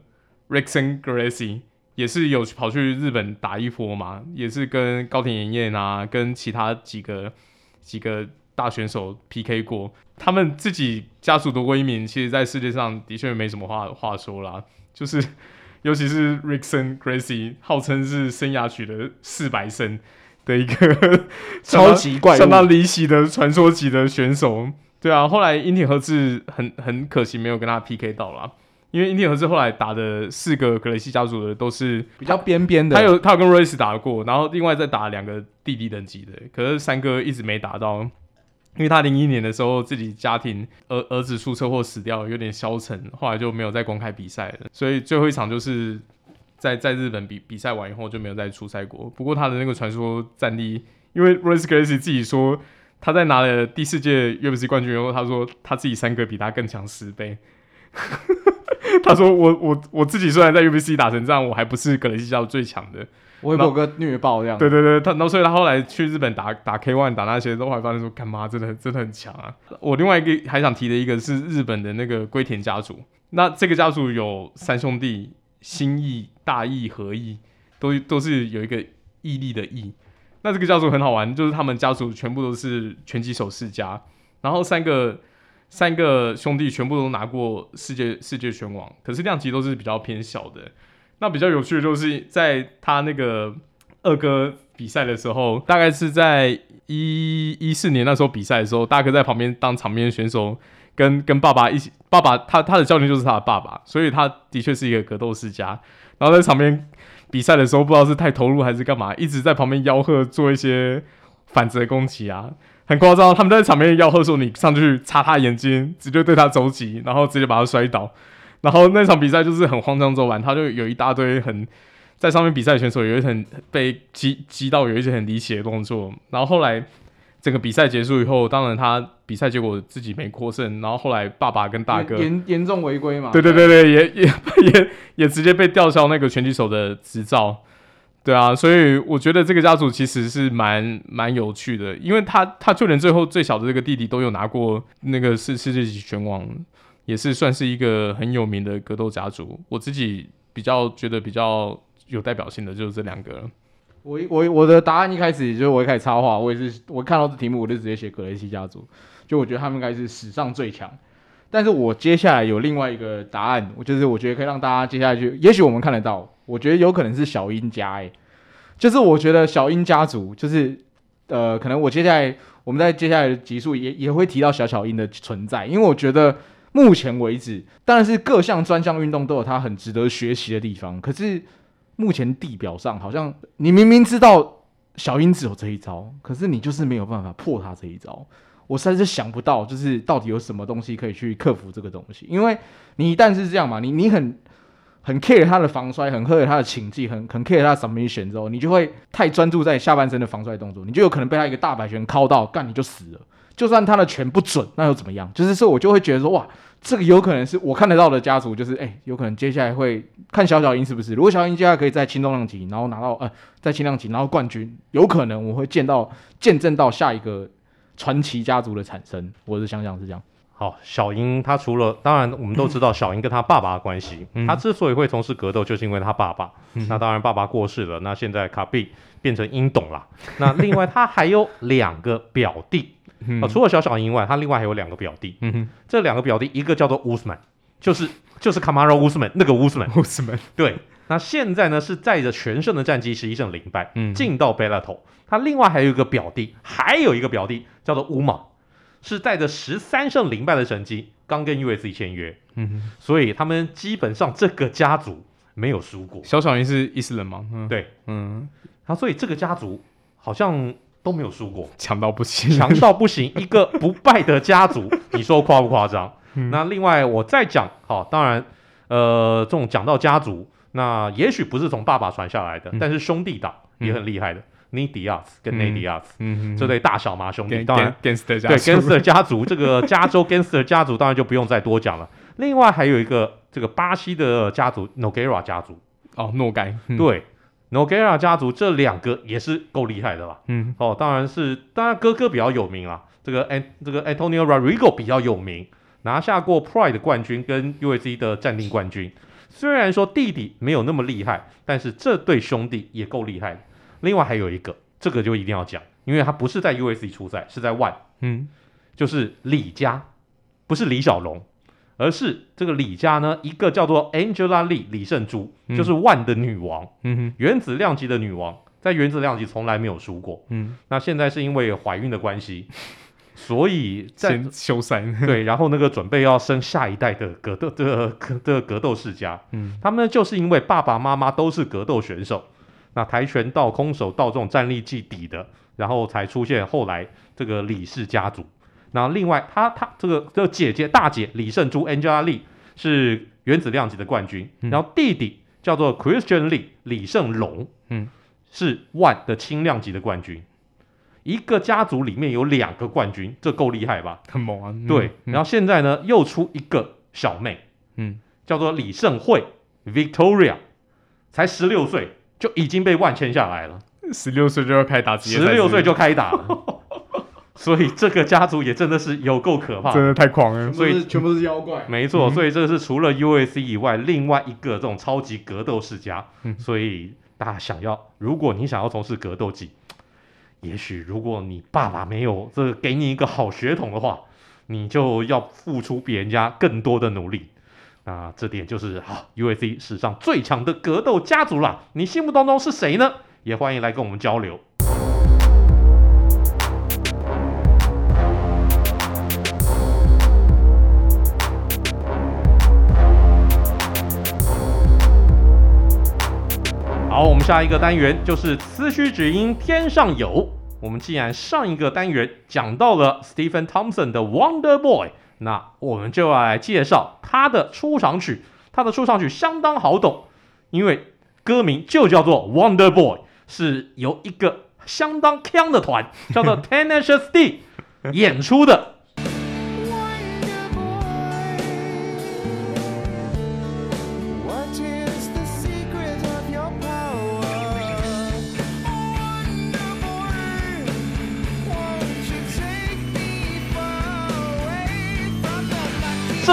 [0.52, 1.62] Rickson Gracie。
[1.96, 7.32] 也是有跑去日本打一波嘛，也是跟高田延彦啊，跟其他几个
[7.82, 9.94] 几个大选手 PK 过。
[10.18, 14.64] 他们自己家族的威名，其实在世界上的确没什么话话说啦。
[14.94, 15.22] 就是
[15.84, 20.00] 尤其是 Rickson Gracie，号称是生涯取得四百胜
[20.46, 21.26] 的一个
[21.62, 24.72] 超级怪物，相当离奇的传说级的选手。
[25.02, 28.50] 对啊，后来樱田和志很很可惜没有跟他 PK 到啦。
[28.92, 45.98] 因为樱田和志后来打的四个格雷西家族的都是比较边边的，他有他有跟 Royce 打过，然后另外再打两个弟弟等级的，可是三哥一直没打到，因为他零一年的时候自己家庭儿儿子出车祸死掉，有点消沉，后来就没有再公开比赛了，所以最后一场就是
[46.58, 49.10] 在在日本比比赛完以后就没有再出赛过。
[49.16, 52.62] 不过他的那个传说战力，因为 Royce Gracie 自己说
[53.00, 57.38] 他在拿了第四届 UFC 冠军以后，他说他自己三哥比他更强十倍。
[59.04, 63.06] 他说我：“我我我自己虽然在 UFC 打成这样，我还不是格雷西家族最强的。
[63.42, 64.58] 我有个虐爆这样。
[64.58, 69.56] 对对对，他然后所以他后来去日本打打 K one 打那些，都还发现说，干妈真的真的很强啊！
[69.80, 73.00] 我另外一个还想提的一个是日本的那个龟田家族。
[73.32, 77.40] 那这个家族有三兄弟，新义、大义、和义，
[77.80, 78.84] 都都是有一个
[79.22, 79.94] 毅力的毅。
[80.44, 84.02] 那这个家族很好玩，就是他们家族全部都是拳击手世家，
[84.42, 85.20] 然后三个。”
[85.72, 90.70] 三个兄弟全部都拿过世界世界拳王，可是量级都是比较偏小的。
[91.20, 93.56] 那比较有趣的就是在他那个
[94.04, 100.60] 二哥比赛的时候，大概是在一一四年那时候比赛的时候，大哥在旁边当场面选手
[100.94, 105.80] 跟，跟爸爸一起，爸爸他他的教练就是他的爸爸，所以他的确是一个格斗世家。
[106.18, 106.90] 然后在场边
[107.30, 111.02] 比赛的时候，不知道是太投入还是干嘛，一直在旁边吆喝做一些
[111.46, 112.50] 反折攻击啊。
[112.92, 118.12] 很夸张，他们在场边吆喝说：“你上去插他眼睛，直接对他肘击，然后直接把他摔倒。”
[118.60, 121.66] 然后那场比赛就是很慌张做完，他就有一大堆很
[122.18, 126.14] 在上面比赛的选手，有一很被击击到，有一些很离奇的动作。
[126.32, 126.84] 然后后来
[127.42, 133.30] 整个比赛结束以后，当然他比赛结果自己没获胜，然后后来爸爸跟大哥严严重违规嘛？
[133.32, 134.24] 对对对对，也也
[134.74, 137.64] 也也直接被吊销那个拳击手的执照。
[138.24, 146.48] 对啊，所以我觉得这个家族其实是蛮蛮有趣的，因为他他就连最后最小的这个弟弟都有拿过那个世世界级拳王，
[147.06, 149.60] 也是算是一个很有名的格斗家族。
[149.70, 151.76] 我自己比较觉得比较
[152.10, 153.50] 有代表性的就是这两个。
[154.04, 158.88] 我我我的答案一开始就是我一开始插话，我也是我看到这题目我就直接写格雷西家族，
[159.28, 160.92] 就我觉得他们应该是史上最强。
[161.50, 168.12] 但是我接下来有另外一个答案，我就是我觉得可以让大家接下来去，也许我们看得到，我觉得有可能是小英家，哎，
[168.78, 170.78] 就是我觉得小英家族就是，
[171.28, 172.36] 呃，可能我接下来
[172.66, 176.36] 我们在接下来的集数也也会提到小小英的存在，因为我觉得
[176.74, 181.42] 目前为止，当然是各项专项运动都有它很值得学习的地方，可是
[181.96, 184.58] 目前地表上好像你明明知道
[184.98, 188.26] 小英只有这一招，可是你就是没有办法破它这一招。
[188.68, 192.26] 我实在是想不到，就是到底有什么东西可以去克服这个东西。
[192.30, 192.58] 因为
[192.96, 194.38] 你一旦是这样嘛，你你很
[195.02, 203.20] 很 care 他的防摔，很 care 他的擒技，很很 care 他的 submission 之后，你就会太专注在下半身的防摔动作，你就有可能被他一个大摆拳敲到，干你就死了。
[203.56, 205.30] 就算他的拳不准，那又怎么样？
[205.34, 206.48] 就是说，我就会觉得说，哇，
[206.80, 211.14] 这个有可能是我看得到的家族，就是哎、有可能接下来会看小小鹰是不是？
[211.14, 216.10] 如果小小鹰接下来可以在轻重量级，然后拿到呃，在轻量级拿到冠军，有可能我会见到
[216.40, 217.50] 见证到下一个。
[217.98, 220.20] 传奇家族的产生，我是想想是这样。
[220.62, 226.52] 好，小英她除了，当然我们都知道小英跟她爸爸的关系，嗯、他之所以会从事格斗，就是因为她爸爸。
[226.76, 228.92] 嗯、那当然爸爸过世了，那现在卡比
[229.24, 230.06] 变成英董了。
[230.38, 232.94] 那另外他还有两个表弟，
[233.42, 235.36] 啊、除了小小英外，他另外还有两个表弟。
[235.42, 237.40] 嗯、这两个表弟一个叫做乌斯曼，
[237.80, 238.08] 就是
[238.40, 239.90] 就是卡马罗乌斯曼那个乌斯曼。
[239.98, 240.78] 乌斯曼对。
[241.08, 245.04] 那现在呢是带着全胜的战绩，十一胜零败，嗯，进到贝拉头。
[245.28, 248.42] 他另外还有一个表弟，还有一个表弟叫做乌马，
[249.02, 256.22] 是带着十三胜零败的成绩，刚跟 UFC 签约，嗯哼，所以他们基本上这个家族没有输过。
[256.24, 257.46] 小小云是伊斯兰吗？
[257.54, 258.48] 嗯、对，嗯，
[258.86, 259.84] 他所以这个家族
[260.18, 266.14] 好像都没有输过，强到不行，强到不行，一个不败的家族， 你说夸不夸张？
[266.36, 268.46] 嗯、那另外我再讲，好，当然，
[268.88, 270.50] 呃，这种讲到家族。
[270.74, 274.42] 那也许不是从爸爸传下来的，嗯、但是兄弟党也很厉害的。
[274.72, 282.10] 嗯、尼迪亚斯跟内迪亚斯，嗯嗯、这对大小麻兄弟，嗯、当然 Gangster 家对 Gangster 家族，这个加州 Gangster 家族当然就不用再多讲了。
[282.38, 285.80] 另外还有一个这个巴西的家族 Nogueira 家族，
[286.16, 287.24] 哦，诺盖，嗯、对
[287.72, 290.40] Nogueira 家族这两个也是够厉害的吧？
[290.48, 295.68] 嗯，哦，当然是，当然哥哥比较有名啦，这个 An 这个 Antonio Rodrigo 比较有名，
[296.04, 299.12] 拿下过 Pride 的冠军跟 UFC 的暂定冠军。
[299.50, 303.66] 虽然说弟弟没有那么厉害，但是这对兄弟也够厉害。
[304.02, 308.48] 另外还有一个，这个就一定要讲，因为他不是在 USC 出赛，是在 ONE，嗯，
[308.96, 310.04] 就是李家，
[310.68, 311.44] 不是李小龙，
[311.98, 322.68] 而是这个李家呢，一个叫做 Angela Lee 李胜珠，嗯、就是 ONE 的女王，嗯哼，原子量级的女王，在原子量级从来没有输过，嗯，那现在是因为怀孕的关系。
[323.34, 325.04] 所以在休赛。
[325.26, 332.46] 对，然后那个准备要生下一代的格斗的格的格斗世家，嗯，他们呢就是因为爸爸妈妈都是格斗选手，
[332.94, 338.46] 那跆拳道、空手道这种战力技底的，然后才出现后来这个李氏家族。
[338.92, 342.42] 那另外他他这个这个姐姐大姐李胜珠 Angela Lee
[342.76, 348.10] 是原子量级的冠军，嗯、然后弟弟叫做 Christian Lee 李胜龙，嗯，
[348.52, 350.44] 是 ONE 的轻量级的冠军。
[351.24, 354.20] 一个家族里面有两个冠军，这够厉害吧？
[354.28, 354.76] 很猛啊！
[354.88, 357.60] 对，嗯、然后现在呢，又出一个小妹，
[357.96, 359.46] 嗯，叫做李胜慧
[359.86, 360.56] Victoria，
[361.32, 362.10] 才十六岁
[362.42, 363.80] 就已经被万签下来了，
[364.12, 366.82] 十六岁就要开打，十六岁就开打了，
[367.56, 379.70] 所以这个家族也真的是有够可怕，真的太狂了，所以全部是妖怪，没错，所以这个是除了 UFC 以外另外一个这种超级格斗世家，嗯、所以大家想要，如果你想要从事格斗技。
[380.62, 384.20] 也许如果你爸爸没有这个给你一个好血统的话，
[384.68, 387.48] 你就要付出比人家更多的努力。
[388.12, 391.80] 那这点就是啊，UFC 史上最强的格斗家族啦。
[391.94, 393.10] 你心目当中是谁呢？
[393.44, 394.60] 也欢迎来跟我们交流。
[407.10, 410.50] 好，我们下一个单元就是此虚只因天上有。
[410.82, 415.12] 我们既然上一个单元讲到了 Stephen Thompson 的 Wonder Boy，
[415.44, 420.26] 那我们就要来介绍他的出场曲他的出场曲相当好懂，
[420.70, 427.64] 因为歌名就叫做 Wonder Boy，是由一个相当强的团叫做 Tenacious D
[428.14, 428.96] 演出的。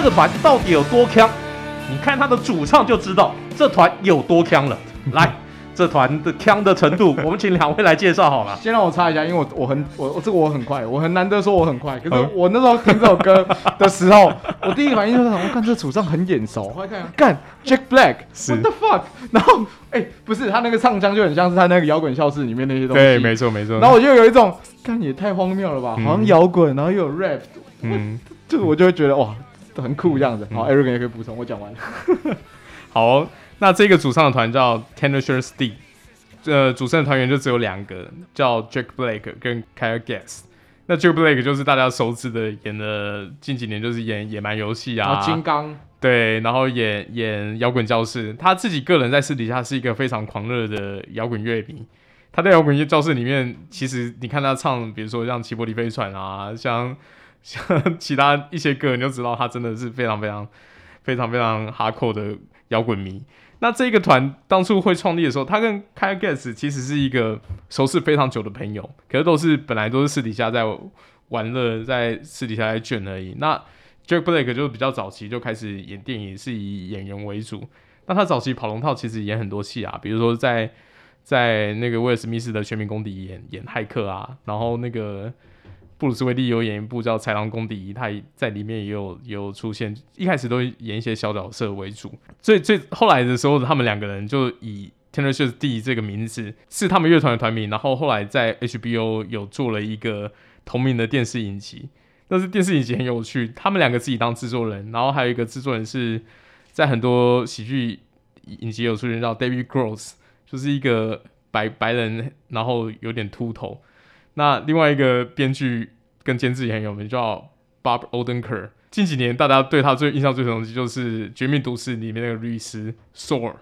[0.08, 1.28] 个团到底有多强？
[1.90, 4.76] 你看他的主唱就知道这团有多强了。
[5.12, 5.30] 来，
[5.74, 8.56] 这团的锵的程度， 我们请两位来介绍好了。
[8.56, 11.98] 先让我插一下，因为我我很我我这个我很快，我很难得说我很快。
[11.98, 13.46] 可是我那时候听这首歌
[13.78, 16.68] 的时候，我第一个反应就是，我看这主唱很眼熟。
[16.68, 19.02] 快看干 Jack Black，What the fuck？
[19.30, 23.02] 然后哎，不是他那个唱腔就很像是他那个摇滚教室里面那些东西。
[23.02, 23.78] 对，没错没错。
[23.78, 25.96] 然后我就有一种，干也太荒谬了吧？
[26.02, 27.40] 好像摇滚，然后又有 rap，
[27.82, 29.34] 嗯，就是我就会觉得哇。
[29.82, 31.36] 很酷这样子，好，Eric 也可以补充。
[31.36, 31.78] 我讲完了。
[32.90, 35.74] 好、哦，那这个主唱的团叫 Tenacious D，
[36.46, 40.44] 呃，主唱的团员就只有两个，叫 Jack Black 跟 Kyle Gass。
[40.86, 48.34] 那 Jack Black 就是大家熟知的，演的近几年就是演野蛮游戏啊，金刚，对，然后演演摇滚教室。
[48.38, 51.86] 他自己个人在私底下是一个非常狂热的摇滚乐迷。
[52.32, 56.96] 他在摇滚乐教室里面，其实你看他唱，比如说像《齐柏林飞船》啊，像。
[57.48, 60.46] 像其他一些歌，你就知道他真的是非常非常
[61.02, 62.36] 非常非常 hardcore 的
[62.68, 63.24] 摇滚迷。
[63.60, 70.62] 那这个团当初会创立的时候，他跟 Kyle Gass 其实是一个熟识非常久的朋友，可是都是本来都是私底下在
[71.28, 73.34] 玩乐，在私底下在卷而已。
[73.38, 73.56] 那
[74.06, 77.66] Jack Black 就比较早期就开始演电影，是以演员为主。
[78.04, 80.70] 那他早期跑龙套其实演很多戏啊，比如说在
[81.24, 85.32] 在那个威尔史密斯的《全民公敌》演演骇客啊，然后那个。
[85.98, 89.94] 布鲁斯威利有演一部叫《豺狼公敌》，他在里面也有有出现。
[90.16, 97.68] 一开始都演一些小角色为主，最最后来的时候，他们两个人就以 Tenacious D 这个名字是他们乐团的团名。
[97.68, 100.30] 然后后来在 HBO 有做了一个
[100.64, 101.88] 同名的电视影集，
[102.28, 106.22] 但是电视影集很有趣，他们两个自己当制作人，然后还有一个制作人是
[106.70, 107.98] 在很多喜剧
[108.44, 110.12] 影集有出现，叫 David Gross，
[110.46, 113.82] 就是一个白白人，然后有点秃头。
[114.38, 115.90] 那另外一个编剧
[116.22, 117.50] 跟监制也很有名，叫
[117.82, 118.68] Bob Odenkirk。
[118.88, 123.52] 近几年大家对他最印象最深的东西就是《绝命毒师》里面那个律师 Sor。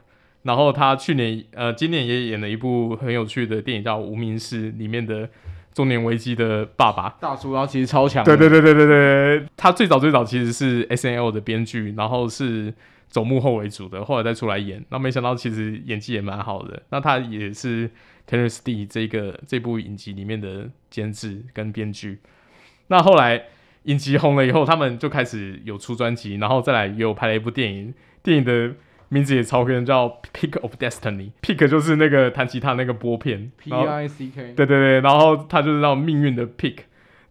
[0.43, 5.29] 然后他去年呃今年也演了一部很有趣的电影叫《无名氏》，里面的
[5.73, 8.23] 中年危机的爸爸大叔，然后其实超强。
[8.23, 12.75] 对对对对对对，他最早最早其实是 SNL 的编剧，然后是
[13.09, 14.85] 走幕后为主的，后来再出来演。
[14.91, 16.83] 那没想到其实演技也蛮好的。
[16.91, 17.91] 那他也是。
[18.29, 22.19] Tenacious D 这个这部影集里面的监制跟编剧，
[22.89, 23.45] 那后来
[23.85, 28.75] 影集红了以后，他们就开始有出专辑，然后再来也有拍了一部电影，电影的
[29.11, 36.79] 名字也超跟叫《Pick of Destiny》，Pick 就是那个弹吉他那个拨片，P I C K，对对对，然后他就是那种命运的 Pick，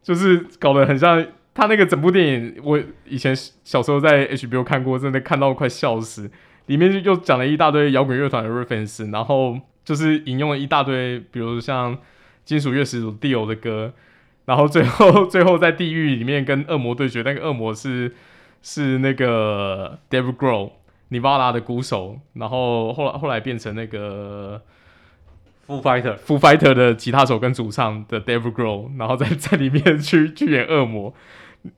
[0.02, 6.32] 就是搞得很像他那个整部电影，我以前小时候在 HBO 看过，真的看到快笑死，
[6.68, 9.60] 里面又讲了一大堆摇滚乐团的 reference，然后。
[9.86, 11.98] 就是引用了一大堆，比如像
[12.44, 13.94] 金属乐始祖 Dio 的歌，
[14.46, 18.14] 然后最后 最后在地狱里面跟恶魔对决，那个恶魔是
[18.64, 20.72] 是那个 Dave Grohl
[21.12, 24.62] Nirvana 的鼓手，然后后来后来变成那个
[25.68, 31.14] Foo Fighter Foo Fighter 的吉他手跟主唱的 Dave Grohl，然后在 在里面去去演恶魔，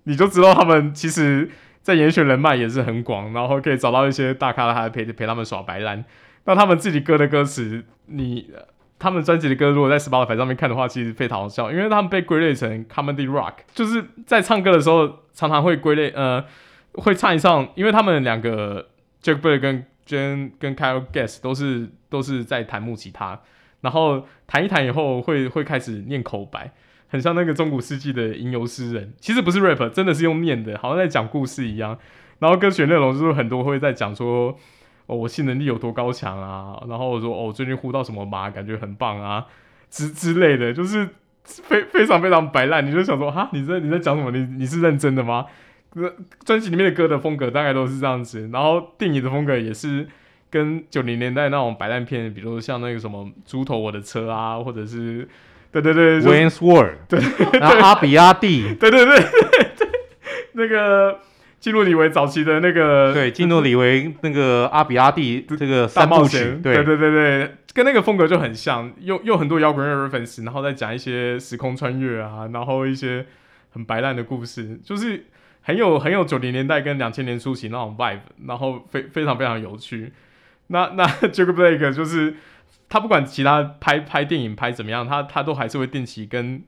[0.03, 1.49] 你就知道他们其实
[1.81, 6.05] 在严选人脉也是很广，然后可以找到一些大咖还陪陪他们耍白烂。
[6.47, 8.49] 那他们自己歌的歌词，你
[8.97, 16.43] 他们专辑的歌，如果在 Spotify 上面看的话，其实非常好笑，因为他们被归类成 Comedy Rock，就是在唱歌的时候常常会归类，呃，
[16.93, 18.87] 会唱一唱，因为他们两个
[19.21, 23.41] Jack Black 跟 Jen 跟 Kyle Gass 都是都是在弹木吉他，
[23.81, 26.71] 然后弹一弹以后会会开始念口白，
[27.09, 31.99] 很像那个中古世纪的吟游诗人，其实不是 rap，真的是用念的，好像在讲故事一样，
[32.39, 34.57] 然后歌曲内容就是很多会在讲说。
[35.07, 36.77] 哦，我性能力有多高强啊？
[36.87, 39.45] 然后我说，哦，最近呼到什么马，感觉很棒啊，
[39.89, 41.07] 之之类的，就是
[41.43, 42.85] 非非常非常摆烂。
[42.85, 44.31] 你就想说，哈，你在你在讲什么？
[44.31, 45.45] 你你是认真的吗？
[45.95, 50.05] 歌专辑里面的歌的风格大概都是这样子，然后电影的风格也是
[50.49, 55.25] 跟九零年代那种摆烂片，比如像那个什么《猪头我的车》啊，或者是
[55.71, 57.19] 对对对，Wayne's World，对，
[57.59, 59.89] 然后阿比阿蒂，对对对对，
[60.51, 61.17] 那个。
[61.59, 73.25] 基努里维早期的那个，对，基努里维那个阿比阿蒂 这个三部曲，对对对对，跟那个风格就很像，用用很多摇滚乐 reference，然后再讲一些时空穿越啊，然后一些
[73.71, 75.25] 很白烂的故事，就是
[75.61, 80.13] 很有很有九零年代跟两千年初期那种 vibe，然后非非常非常有趣。
[80.67, 82.35] 那 那 Jack Black 就是
[82.87, 86.61] 他不管其他拍拍电影拍怎么样，他他都还是会定期跟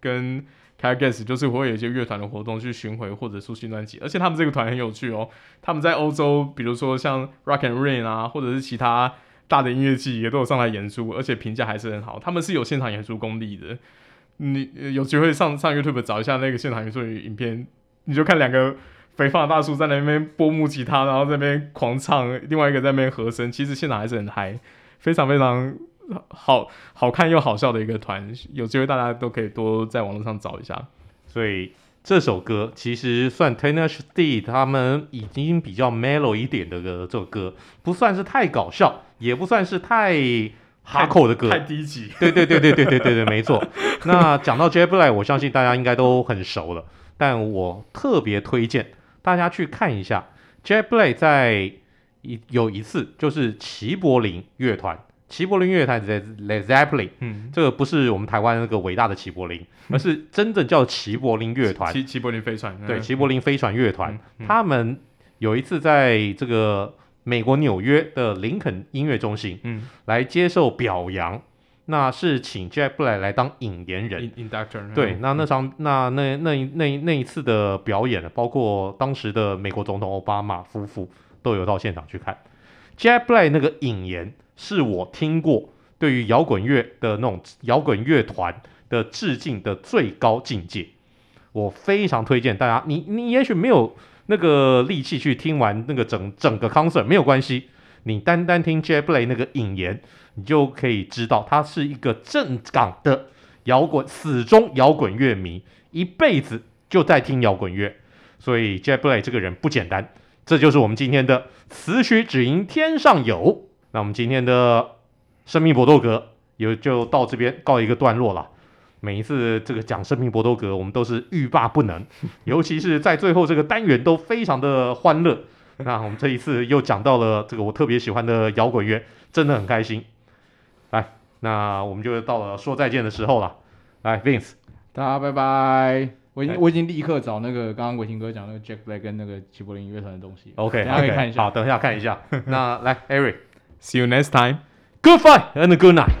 [0.00, 0.44] 跟
[0.80, 5.28] Kyle Gass 就是会有一些乐团的活动去巡回或者出新专辑，而且他们这个团很有趣哦，
[5.62, 9.14] 他们在欧洲，比如说像 Rock and Rain 啊，或者是其他
[9.48, 12.18] 大的音乐季也都有上来演出，而且评价还是很好。
[12.22, 13.78] 他们是有现场演出功力的，
[14.36, 17.66] 你有机会上上 YouTube 找一下那个现场演出的影片，
[18.04, 18.76] 你就看两个
[19.14, 24.58] 肥胖大叔在那边拨木吉他，然后在那边狂唱，另外一个在那边和声，其实现场还是很嗨，
[24.98, 25.74] 非常非常。
[26.28, 30.86] 好好看又好笑的一个团，有机会大家都可以多在网络上找一下。
[31.26, 31.72] 所以
[32.04, 40.14] 这首歌其实算 Tenacious D 他们已经比较 mellow 一点的歌，这首歌不算是太搞笑，也不算是太
[40.86, 42.12] hardcore 的歌，太低级。
[42.20, 43.62] 对对对对对对对对，没错。
[44.06, 46.84] 那讲到 Jack Black，我相信大家应该都很熟了，
[47.16, 50.28] 但我特别推荐大家去看一下
[50.64, 51.72] Jack Black 在
[52.22, 54.98] 一有一次就是齐柏林乐团。
[55.28, 61.92] 齐柏林乐团的 Led Zeppelin，嗯，这个不是我们台湾那个伟大的齐柏林，嗯、而是真正叫齐柏林乐团。
[61.92, 65.00] 齐齐柏林飞船，对，齐柏林飞船乐团，嗯、他们
[65.38, 71.42] 有一次在这个美国纽约的林肯音乐中心，嗯，来接受表扬，
[71.86, 74.94] 那是请 Jack Black 来当引言人，Inductor。
[74.94, 81.10] 对，嗯、那那场那那那那那一次的表演，包括当时的美国总统奥巴马夫妇
[81.42, 82.38] 都有到现场去看。
[82.96, 84.32] Jack Black 那个引言。
[84.56, 90.88] 是我听过对于摇滚乐的那种摇滚乐团的致敬的最高境界，
[91.52, 92.84] 我非常推荐大家。
[92.86, 93.96] 你你也许没有
[94.26, 97.68] 那个力气去听完那个整整个 concert，没有关系，
[98.04, 100.00] 你单单听 Jack Black 那个引言，
[100.34, 103.26] 你就可以知道他是一个正港的
[103.64, 107.96] 摇滚死忠摇滚乐迷，一辈子就在听摇滚乐，
[108.38, 110.12] 所以 Jack Black 这个人不简单。
[110.44, 113.68] 这就是我们今天的此曲只应天上有。
[113.92, 114.86] 那我们今天的
[115.44, 118.48] 生命搏斗格也就到这边告一个段落了。
[119.00, 122.04] 每一次这个讲生命搏斗格，我们都是欲罢不能，
[122.44, 125.38] 尤其是在最后这个单元都非常的欢乐。
[125.76, 130.02] 那我们这一次又讲到了这个我特别喜欢的摇滚乐，真的很开心。
[130.90, 133.56] 来，那我们就到了说再见的时候了。
[134.02, 134.54] 来，Vince，
[134.92, 136.08] 大家拜拜。
[136.32, 140.52] 我已经我已经立刻找那个刚刚伟霆哥讲那个 Jack Black 跟那个齐柏林乐团的东西。
[140.56, 141.42] OK，大家可以看一下。
[141.42, 142.18] 好，等一下看一下。
[142.46, 143.36] 那来，Eric。
[143.80, 144.60] See you next time.
[145.02, 146.16] Good fight and a good night.